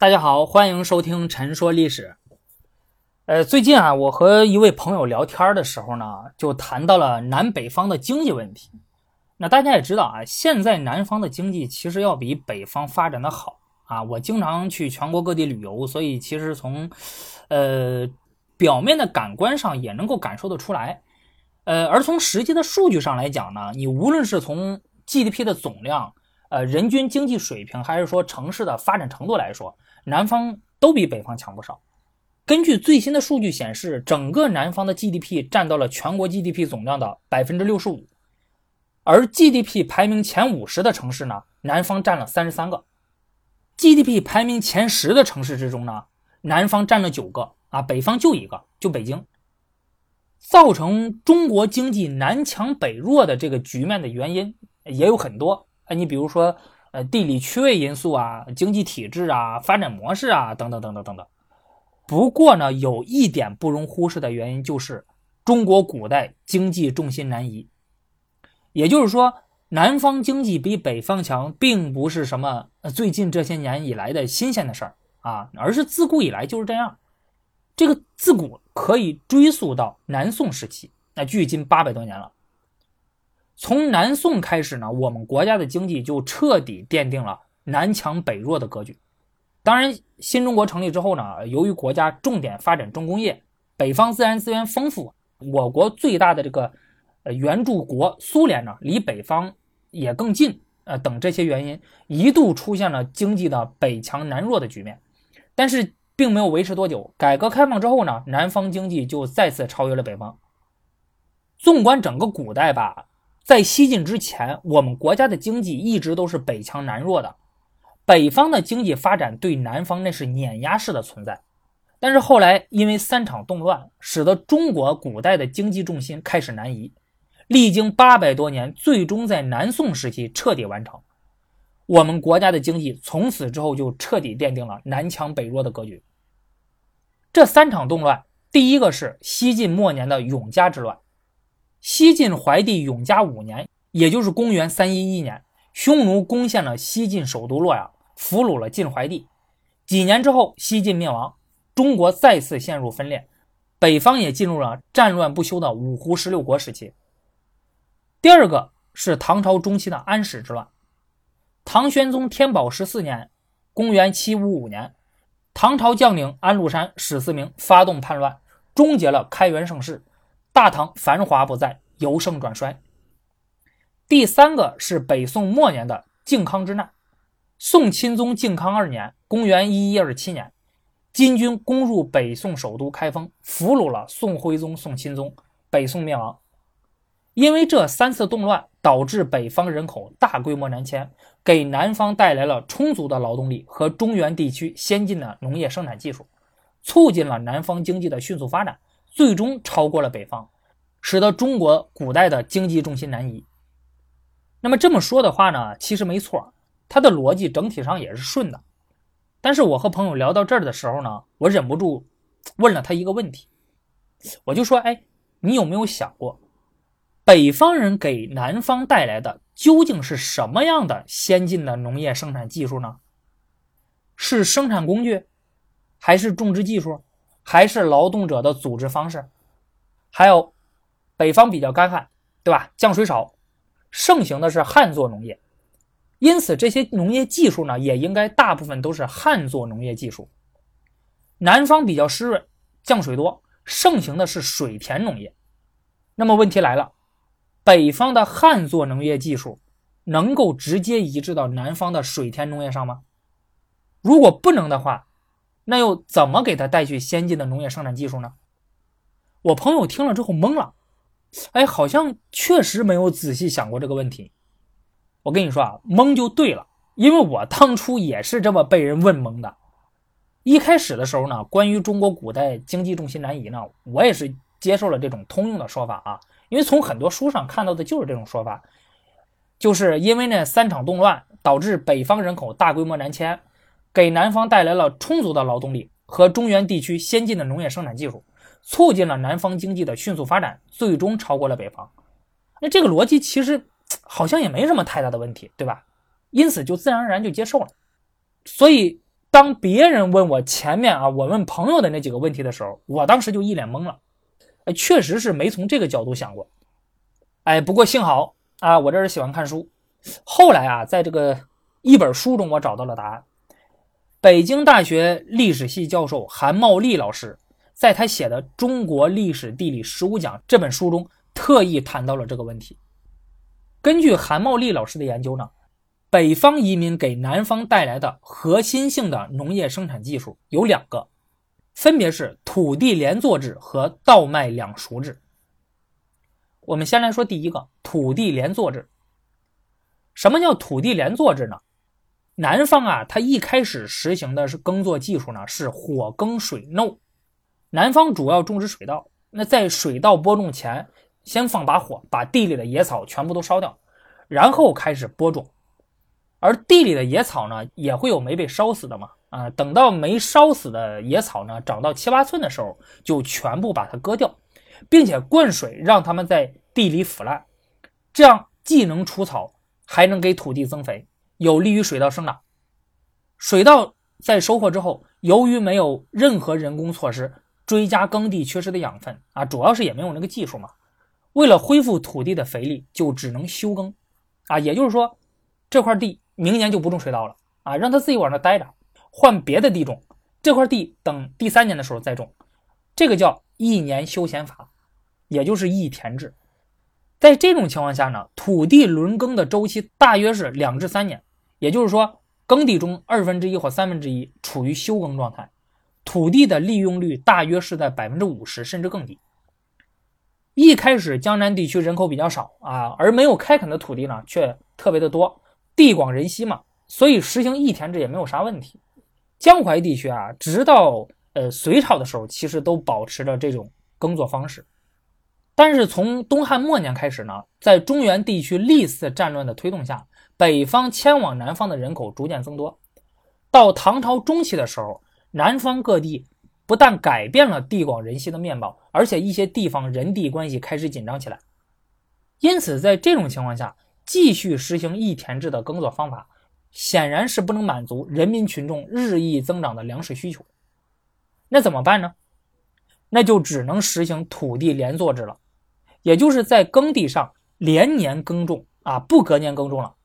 [0.00, 2.16] 大家好，欢迎收听《陈说历史》。
[3.26, 8.70] 呃，最近啊，我和一位朋友聊天的时候呢，就谈到了南北方的经济问题。
[9.36, 14.02] 那大家也知道啊，现在南方的经济其实要比北方发展的好啊。
[14.02, 16.88] 我经常去全国各地旅游，所以其实从
[17.48, 18.08] 呃
[18.56, 21.02] 表面的感官上也能够感受得出来。
[21.64, 26.14] 呃，而从实际的数据上来讲呢，你无论是从 GDP 的总量，
[26.50, 31.80] 呃，人均经济水平，还是说城市的发展程度来说，南方都比北方强不少。
[32.44, 38.04] 根据最新的数据显示，整个南方的 GDP 占到了全国 GDP 总量的百分之六十五，
[39.04, 42.84] 而 GDP 排名前五十的城市呢，南方占了三十三个
[43.76, 46.04] ；GDP 排名前十的城市之中呢，
[46.40, 49.24] 南方占了九个啊，北方就一个，就北京。
[50.40, 56.56] 造成中国经济南强北弱的这个局面的原因也有很多啊，你比如说
[56.92, 61.26] 呃地理区位因素啊、经济体制啊、发展模式啊等等等等等等。
[62.06, 65.04] 不过呢，有一点不容忽视的原因就是，
[65.44, 67.66] 中国古代经济重心南移，
[68.72, 69.34] 也就是说，
[69.70, 76.96] 南方经济比北方强，并不是什么最近这些年以来的新鲜的事儿啊，而是自古以来就是这样。
[77.76, 82.30] 这个自古可以追溯到南宋时期，那距今八百多年了。
[83.60, 88.96] 从南宋开始呢，我们国家的经济就彻底奠定了南强北弱的格局。
[89.62, 93.42] 当然，新中国成立之后呢，由于国家重点发展重工业，
[93.76, 96.72] 北方自然资源丰富，我国最大的这个
[97.24, 99.52] 呃援助国苏联呢，离北方
[99.90, 104.98] 也更近，呃等这些原因，一度出现了经济的北强南弱的局面，
[105.54, 107.12] 但是并没有维持多久。
[107.18, 110.38] 改革开放之后呢，南方经济就再次超越了北方。
[111.58, 113.08] 纵观整个古代吧，
[113.44, 117.36] 在西晋之前，我们国家的经济一直都是北强南弱的。
[118.04, 121.40] 北方的经济发展对南方那是碾压式的存在，
[121.98, 126.92] 但是后来因为三场动乱，使得中国古代的经济重心开始南移，
[127.48, 131.00] 历经八百多年，最终在南宋时期彻底完成。
[131.86, 136.02] 我们国家的经济从此之后就彻底奠定了南强北弱的格局。
[137.32, 140.96] 这三场动乱，第一个是西晋末年的永嘉之乱。
[141.80, 145.42] 西晋怀帝永嘉五年，也就是公元三一一年，
[145.72, 147.90] 匈奴攻陷了西晋首都洛阳。
[148.16, 149.26] 俘虏了晋怀帝，
[149.86, 151.36] 几年之后，西晋灭亡，
[151.74, 153.26] 中国再次陷入分裂，
[153.78, 156.92] 北方也进入了战乱不休的五胡十六国时期。
[158.20, 160.68] 第二个是唐朝中期的安史之乱。
[161.64, 163.30] 唐玄宗天宝十四年
[163.72, 164.94] （公元755年），
[165.54, 168.38] 唐朝将领安禄山、史思明发动叛乱，
[168.74, 170.04] 终结了开元盛世，
[170.52, 172.80] 大唐繁华不再，由盛转衰。
[174.08, 176.90] 第三个是北宋末年的靖康之难。
[177.58, 180.52] 宋钦宗靖康二年（公元一一二七年），
[181.12, 185.34] 金军攻入北宋首都开封，俘虏了宋徽宗、宋钦宗，
[185.70, 186.36] 北宋灭亡。
[187.34, 191.08] 因为这三次动乱，导致北方人口大规模南迁，
[191.44, 196.26] 给南方带来了充足的劳动力和中原地区先进的农业生产技术，
[196.82, 198.78] 促进了南方经济的迅速发展，
[199.10, 200.48] 最终超过了北方，
[201.00, 203.44] 使得中国古代的经济重心南移。
[204.60, 206.54] 那么这么说的话呢，其实没错。
[206.88, 208.62] 他的逻辑整体上也是顺的，
[209.40, 212.06] 但是我和朋友聊到这儿的时候呢，我忍不住
[212.56, 213.46] 问了他一个问题，
[214.44, 215.04] 我就说：“哎，
[215.38, 216.40] 你有没有想过，
[217.24, 222.96] 北方人给南方带来的究竟是什么样的先进的农业生产技术呢？
[224.16, 225.26] 是生产工具，
[225.98, 227.04] 还是种植技术，
[227.52, 229.28] 还是劳动者的组织方式？
[230.08, 230.54] 还有，
[231.16, 232.08] 北方比较干旱，
[232.44, 232.70] 对吧？
[232.76, 233.34] 降水少，
[233.90, 235.40] 盛行的是旱作农业。”
[236.20, 240.30] 因此，这些农业技术呢，也应该大部分都是旱作农业技术。
[241.38, 242.46] 南方比较湿润，
[242.84, 245.34] 降水多，盛行的是水田农业。
[246.14, 246.92] 那么问题来了，
[247.64, 249.58] 北方的旱作农业技术
[250.04, 253.00] 能够直接移植到南方的水田农业上吗？
[254.02, 255.08] 如果不能的话，
[255.70, 258.32] 那又怎么给他带去先进的农业生产技术呢？
[259.42, 260.74] 我朋友听了之后懵了，
[261.52, 264.32] 哎，好像确实没有仔细想过这个问题。
[265.22, 269.54] 我跟你说啊，懵就对了，因为我当初也是这么被人问懵的。
[270.42, 276.18] 一开始的时候呢，关于中国古代经济重心南移呢，我也是接受了这种通用的说法啊，
[276.48, 278.60] 因为从很多书上看到的就是这种说法，
[279.56, 283.38] 就是因为那三场动乱导致北方人口大规模南迁，
[283.92, 288.24] 给南方带来了充足的劳动力和中原地区先进的农业生产技术，
[288.62, 291.90] 促进了南方经济的迅速发展，最终超过了北方。
[292.60, 293.66] 那这个逻辑其实。
[294.04, 295.84] 好像也没什么太大的问题，对吧？
[296.30, 297.66] 因此就自然而然就接受了。
[298.44, 299.00] 所以
[299.32, 303.98] 当别人问我前面啊，我问朋友的那几个问题的时候，我当时就一脸懵了。
[304.64, 306.48] 哎，确实是没从这个角度想过。
[307.42, 309.68] 哎，不过幸好啊，我这人喜欢看书。
[310.22, 311.40] 后来啊，在这个
[311.82, 313.24] 一本书中，我找到了答案。
[314.22, 317.38] 北京大学历史系教授韩茂利老师
[317.72, 322.76] 在他写的《中国历史地理十五讲》这本书中，特意谈到了这个问题。
[323.80, 325.48] 根据韩茂利老师的研究呢，
[326.10, 331.08] 北方移民给南方带来的核心性的农业生产技术有两个，
[331.74, 335.22] 分别是土地连作制和稻麦两熟制。
[336.60, 338.86] 我们先来说第一个，土地连作制。
[340.12, 341.56] 什么叫土地连作制呢？
[342.36, 346.96] 南方啊，它一开始实行的是耕作技术呢，是火耕水耨。
[347.70, 350.88] 南方主要种植水稻，那在水稻播种前，
[351.24, 353.78] 先放把火，把地里的野草全部都烧掉，
[354.26, 355.46] 然后开始播种。
[356.38, 359.10] 而地里的野草呢，也会有没被烧死的嘛？
[359.28, 364.34] 啊，等到没烧死的野草呢，长到七八寸的时候，就全部把它割掉，
[364.88, 367.44] 并且灌水，让它们在地里腐烂，
[368.12, 369.52] 这样既能除草，
[369.84, 371.06] 还能给土地增肥。
[371.40, 372.38] 有利于水稻生长。
[373.38, 377.32] 水稻在收获之后，由于没有任何人工措施
[377.64, 380.68] 追加耕地缺失的养分啊，主要是也没有那个技术嘛。
[381.32, 383.94] 为了恢复土地的肥力，就只能休耕
[384.48, 384.58] 啊。
[384.58, 385.16] 也就是说，
[385.70, 388.74] 这块地明年就不种水稻了啊，让它自己往那待着，
[389.10, 390.02] 换别的地种。
[390.42, 392.34] 这块地等第三年的时候再种，
[392.94, 394.68] 这个叫一年休闲法，
[395.28, 396.34] 也就是一田制。
[397.18, 401.22] 在这种情况下呢，土地轮耕的周期大约是两至三年。
[401.60, 405.48] 也就是说，耕地中二分之一或三分之一处于休耕状态，
[406.04, 409.18] 土地的利用率大约是在百分之五十甚至更低。
[410.54, 415.40] 一开始江南地区人口比较少啊，而没有开垦的土地呢却特别的多，
[415.76, 418.80] 地广人稀嘛，所以实行一田制也没有啥问题。
[419.38, 424.66] 江淮地区啊，直到呃隋朝的时候，其实都保持着这种耕作方式。
[425.54, 430.06] 但是从东汉末年开始呢，在中原地区历次战乱的推动下。
[430.40, 432.80] 北方迁往南方的人口逐渐增多，
[433.50, 435.02] 到唐朝中期的时候，
[435.32, 436.24] 南方各地
[436.64, 441.38] 不但改变了地广人稀的面貌，而且一些地方人地关系开始紧张起来。
[442.38, 443.76] 因此，在这种情况下，
[444.06, 446.26] 继续实行一田制的耕作方法，
[446.70, 450.42] 显然是不能满足人民群众日益增长的粮食需求。
[451.50, 452.14] 那怎么办呢？
[453.10, 455.36] 那就只能实行土地连作制了，
[456.00, 459.96] 也就是在耕地上连年耕种啊，不隔年耕种了。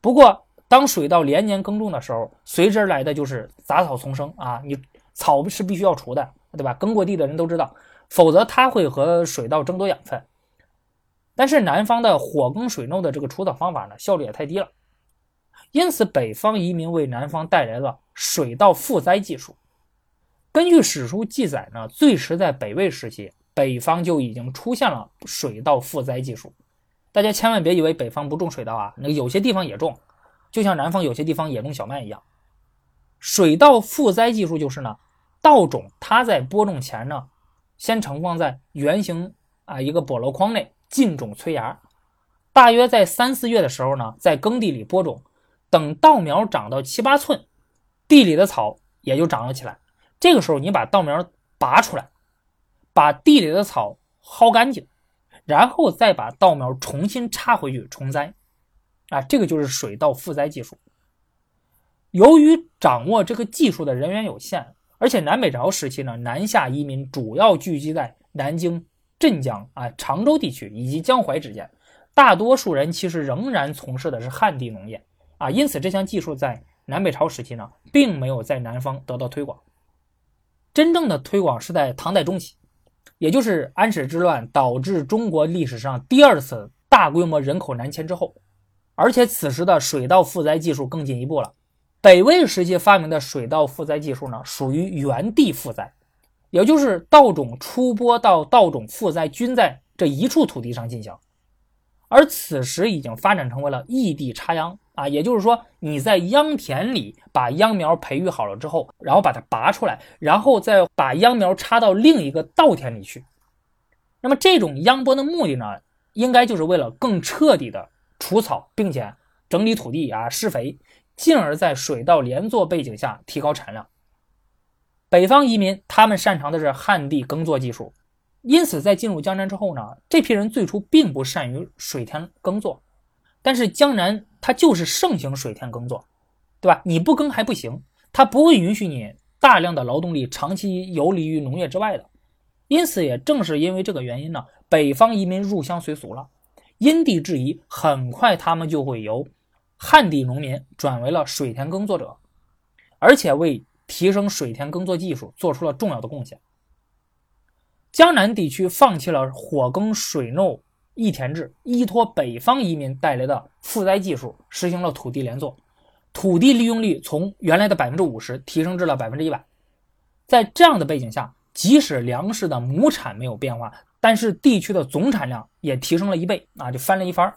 [0.00, 4.60] 不过，当水稻连年耕种的时候，随之而来的就是杂草丛生啊！
[4.64, 4.78] 你
[5.14, 6.74] 草是必须要除的，对吧？
[6.74, 7.74] 耕过地的人都知道，
[8.10, 10.22] 否则它会和水稻争夺养分。
[11.34, 14.70] 但是南方的火耕水耨的这个除草方法呢，效率也太低了，
[15.72, 19.56] 因此北方移民为南方带来了水稻复栽技术。
[20.52, 26.52] 根据史书记载呢，最迟在北魏时期，北方就已经出现了水稻复栽技术。
[27.16, 29.98] 大家千万别以为北方不种水稻啊，那个有些地方也种，
[30.50, 32.22] 就像南方有些地方也种小麦一样。
[33.18, 34.98] 水稻复栽技术就是呢，
[35.40, 37.28] 稻种它在播种前呢，
[37.78, 39.32] 先盛放在圆形
[39.64, 41.80] 啊一个笸箩筐内浸种催芽，
[42.52, 45.22] 大约在三四月的时候呢，在耕地里播种，
[45.70, 47.46] 等稻苗长到七八寸，
[48.06, 49.78] 地里的草也就长了起来。
[50.20, 52.10] 这个时候你把稻苗拔出来，
[52.92, 54.86] 把地里的草薅干净。
[55.46, 58.34] 然后再把稻苗重新插回去重栽，
[59.08, 60.76] 啊，这个就是水稻复栽技术。
[62.10, 68.84] 由于掌握这个技术的人员有限，而且南北朝时期呢，南下移民主要聚集在南京、
[69.18, 71.70] 镇江啊、常州地区以及江淮之间，
[72.12, 75.04] 大多数人其实仍然从事的是旱地农业
[75.38, 79.58] 啊，因此这项技术在南北朝时期呢，并没有在南方得到推广。
[80.74, 82.56] 真正的推广是在唐代中期。
[83.18, 88.34] 也就是安史之乱导致中国历史上第二次大规模人口南迁之后，
[88.94, 91.52] 而且此时的水稻复栽技术更进一步了。
[92.00, 95.92] 北魏时期发明的水稻复栽技术呢，属于原地复栽，
[96.50, 101.12] 也就是稻种出播到稻种复栽均在这一处土地上进行。
[102.08, 113.24] 而此时已经发展成为了异地插秧啊，也就是说你在秧田里把秧苗培育好了之后，然后把它拔出来，然后再把秧苗插到另一个稻田里去。
[114.20, 115.64] 那么这种秧播的目的呢，
[116.12, 119.14] 应该就是为了更彻底的除草，并且
[119.48, 120.78] 整理土地啊，施肥，
[121.16, 123.86] 进而在水稻连作背景下提高产量。
[125.08, 127.92] 北方移民他们擅长的是旱地耕作技术。
[128.48, 132.80] 因此，在进入江南之后呢，这批人最初并不善于水田耕作，
[133.42, 136.04] 但是江南它就是盛行水田耕作，
[136.60, 136.80] 对吧？
[136.84, 142.08] 你不耕还不行，它不会允许你大量的劳动力长期游离于农业之外的。
[142.68, 146.28] 因此，也正是因为这个原因呢，北方移民入乡随俗了，
[146.78, 149.26] 因地制宜，很快他们就会由
[149.76, 152.16] 旱地农民转为了水田耕作者，
[153.00, 156.38] 而且为提升水田耕作技术做出了重要的贡献。
[157.96, 160.60] 江南地区放弃了火耕水耨
[160.92, 165.56] 一田制，依托北方移民带来的复栽技术，实行了土地连作，
[166.12, 169.42] 土地利用率从原来的百分之五十提升至了百分之一百。
[170.26, 177.32] 在这样的背景下，即使粮食的亩产没有变化，但是地区的总产量也提升了一倍啊，就翻了一番。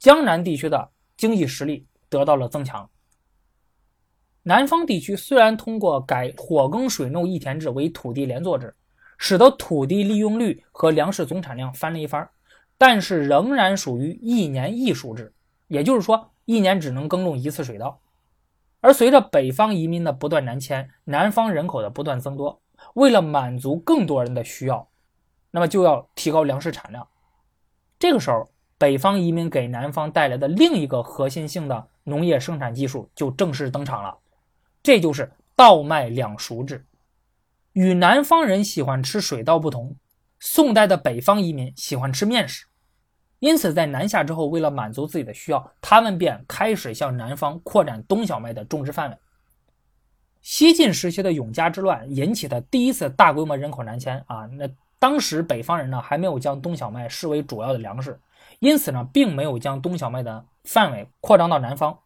[0.00, 2.90] 江南地区的经济实力得到了增强。
[4.42, 8.74] 南方地区虽然通过改火耕水耨一田制为土地连作制，
[9.18, 12.28] 使得土地利用率和粮食总产量翻了一番，
[12.78, 15.32] 但是仍然属于一年一熟制，
[15.68, 18.00] 也就是说一年只能耕种一次水稻。
[18.80, 22.60] 而随着北方移民的不断南迁，南方人口的不断增多。
[22.94, 24.86] 为了满足更多人的需要，
[25.50, 27.08] 那么就要提高粮食产量。
[27.98, 34.18] 这个时候，北方移民给南方带来的另一个核心性的农业生产技术就正式登场了，
[34.82, 36.84] 这就是稻麦两熟制。
[37.76, 39.94] 与南方人喜欢吃水稻不同，
[40.40, 42.64] 宋代的北方移民喜欢吃面食，
[43.38, 49.16] 因此在南下之后，为了满足自己的需要，他们便开始向南方扩展冬小麦的种植范围。
[50.40, 54.66] 西晋时期的永嘉之乱引起的第一次大规模人口南迁啊，那
[54.98, 58.18] 当时北方人呢还没有将冬小麦视为主要的粮食，
[58.58, 61.98] 因此呢并没有将冬小麦的范围扩张到南方。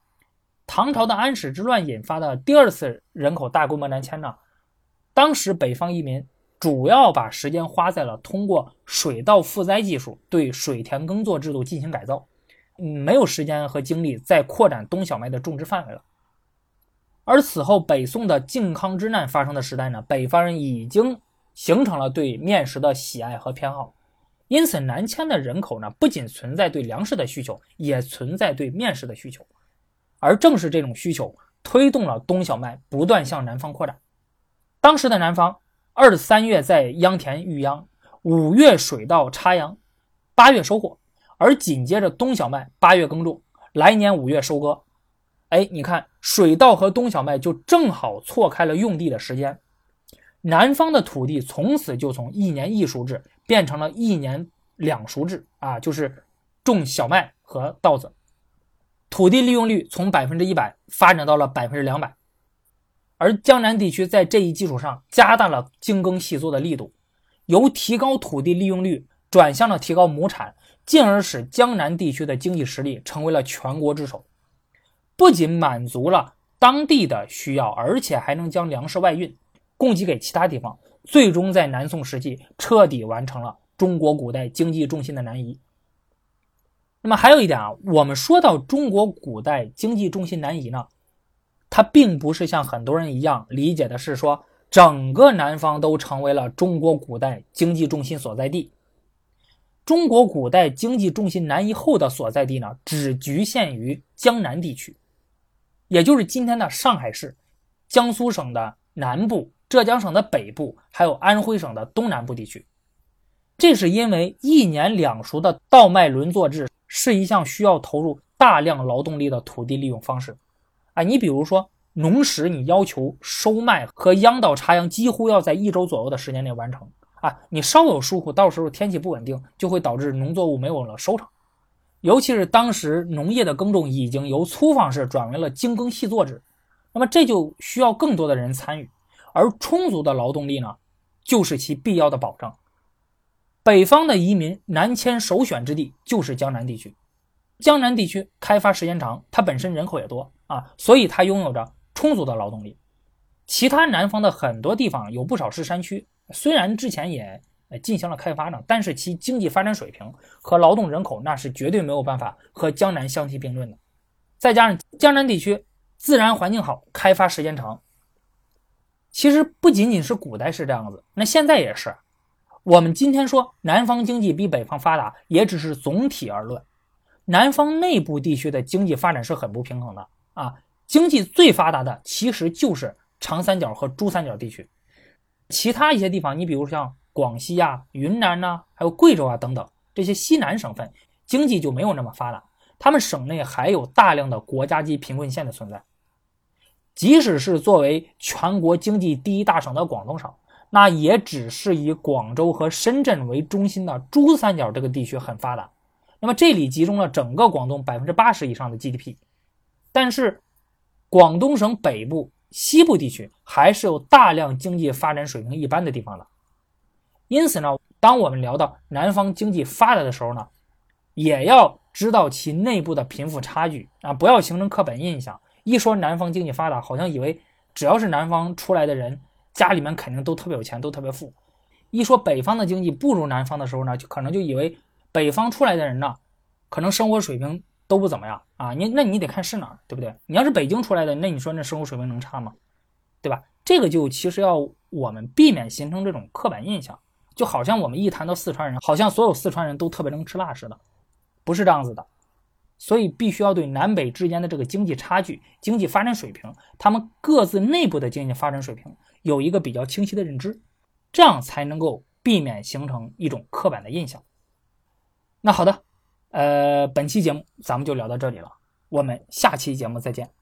[0.66, 4.34] 唐朝的安史之乱引发的第二次人口大规模南迁呢，
[5.20, 6.26] 当时北方移民
[6.58, 12.26] 主要把时间花在了通过水稻复栽技术对水田耕作制度进行改造，
[12.78, 16.02] 嗯，没有时间和精力再扩展冬小麦的种植范围了。
[17.24, 21.20] 而此后，北宋的靖康之难发生的时代呢，北方人已经
[21.52, 23.92] 形成了对面食的喜爱和偏好，
[24.48, 29.44] 因此南迁的人口呢，不仅存在对粮食的需求，也存在对面食的需求，
[30.18, 33.94] 而正是这种需求推动了冬小麦不断向南方扩展。
[34.80, 35.58] 当时的南方，
[35.92, 37.86] 二三月在秧田育秧，
[38.22, 39.76] 五月水稻插秧，
[40.34, 40.98] 八月收获，
[41.36, 43.42] 而紧接着冬小麦八月耕种，
[43.74, 44.80] 来年五月收割。
[45.50, 49.58] 哎，你看，水稻和冬小麦就正好错开了用地的时间，
[50.40, 56.24] 南方的土地从此就从一年一熟制变成了一年两熟制啊，就是
[56.64, 58.12] 种小麦和稻子，
[59.10, 62.14] 土地利用率从百分之一百发展到了百分之两百，
[63.20, 66.90] 而江南地区在这一基础上加大了精耕细作的力度，
[67.44, 70.54] 由提高土地利用率转向了提高亩产，
[70.86, 74.24] 进而使江南地区的经济实力成为了全国之首。
[75.16, 79.36] 不仅满足了当地的需要，而且还能将粮食外运，
[79.76, 85.60] 供给给其他地方，最终在南宋时期彻底完成了中国古代经济重心的南移。
[87.02, 90.86] 那么还有一点啊，我们说到中国古代经济重心南移呢，
[91.80, 98.70] 它并不是像很多人一样理解的是说整个南方都成为了中国古代经济重心所在地。
[99.86, 104.94] 中国古代经济重心南移后的所在地呢，只局限于江南地区。
[105.88, 107.34] 也就是今天的上海市、
[107.88, 112.62] 江苏省的南部、浙江省的北部，还有安徽省的东南部地区。
[113.56, 120.36] 这是因为一年两熟的稻麦轮作制是一项需要投入大量劳动力的土地利用方式。
[120.94, 126.88] 啊，你比如说农时，你要求收麦和秧稻插秧几乎要在一周左右的时间内完成。
[127.20, 131.26] 啊，你稍有疏忽，到时候天气不稳定，就会导致农作物没有了收成。
[132.00, 136.42] 尤其是当时农业的耕种已经由粗放式转为了精耕细作制，
[136.94, 138.88] 那么这就需要更多的人参与，
[139.34, 140.76] 而充足的劳动力呢，
[141.22, 142.56] 就是其必要的保障。
[143.62, 146.96] 北方的移民南迁首选之地就是江南地区，
[147.60, 152.78] 江南地区开发时间长，它本身人口也多啊，所以它拥有着充足的劳动力。
[153.46, 157.40] 其他南方的很多地方有不少是山区，虽然之前也。
[157.84, 160.12] 进行了开发呢，但是其经济发展水平
[160.42, 163.78] 和劳动人口那是绝对没有办法和江南相提并论的。
[164.38, 165.64] 再加上江南地区
[165.96, 167.80] 自然环境好，开发时间长。
[169.12, 171.94] 其实不仅仅是古代是这样子，那现在也是。
[172.64, 176.60] 我们今天说南方经济比北方发达，也只是总体而论。
[177.30, 180.54] 南方内部地区的经济发展是很不平衡的啊。
[180.86, 184.68] 经济最发达的其实就是长三角和珠三角地区，
[185.48, 186.94] 其他一些地方，你比如像。
[187.12, 190.90] 广西啊、云南呐，还有贵州啊等等这些西南省份，
[191.26, 192.42] 经济就没有那么发达。
[192.78, 195.82] 他们省内还有大量的国家级贫困县的存在。
[196.94, 200.32] 即使是作为全国经济第一大省的广东省，
[200.70, 205.68] 那也只是以广州和深圳为中心的珠三角这个地区很发达。
[206.20, 209.16] 那么这里集中了整个广东百分之八十以上的 GDP，
[209.90, 210.40] 但是
[211.08, 216.26] 广东省北部、西部地区还是有大量经济发展水平一般的地方的。
[217.28, 220.46] 因此呢，当我们聊到南方经济发达的时候呢，
[221.14, 225.40] 也要知道其内部的贫富差距啊，不要形成刻板印象。
[225.64, 227.40] 一说南方经济发达，好像以为
[227.72, 229.18] 只要是南方出来的人，
[229.54, 231.32] 家里面肯定都特别有钱，都特别富。
[231.88, 234.76] 一说北方的经济不如南方的时候呢，就可能就以为。
[235.12, 236.14] 北方出来的人呢，
[236.68, 238.72] 可能生活水平都不怎么样啊。
[238.72, 240.14] 你那你得看是哪儿，对不对？
[240.26, 242.54] 你要是北京出来的，那你说那生活水平能差吗？
[243.20, 243.42] 对吧？
[243.64, 246.98] 这个就其实要我们避免形成这种刻板印象，
[247.34, 250.78] 就好像我们一谈到四川人，好像所有四川人都特别能吃辣似的，
[251.44, 252.06] 不是这样子的。
[252.78, 260.58] 所以必须要对南北之间的这个经济差距、经济发展水平，他们各自内部的经济发展水平有一个比较清晰的认知，
[261.12, 264.22] 这样才能够避免形成一种刻板的印象。
[265.40, 265.82] 那好的，
[266.30, 268.50] 呃，本期节目咱们就聊到这里了，
[268.88, 270.39] 我们下期节目再见。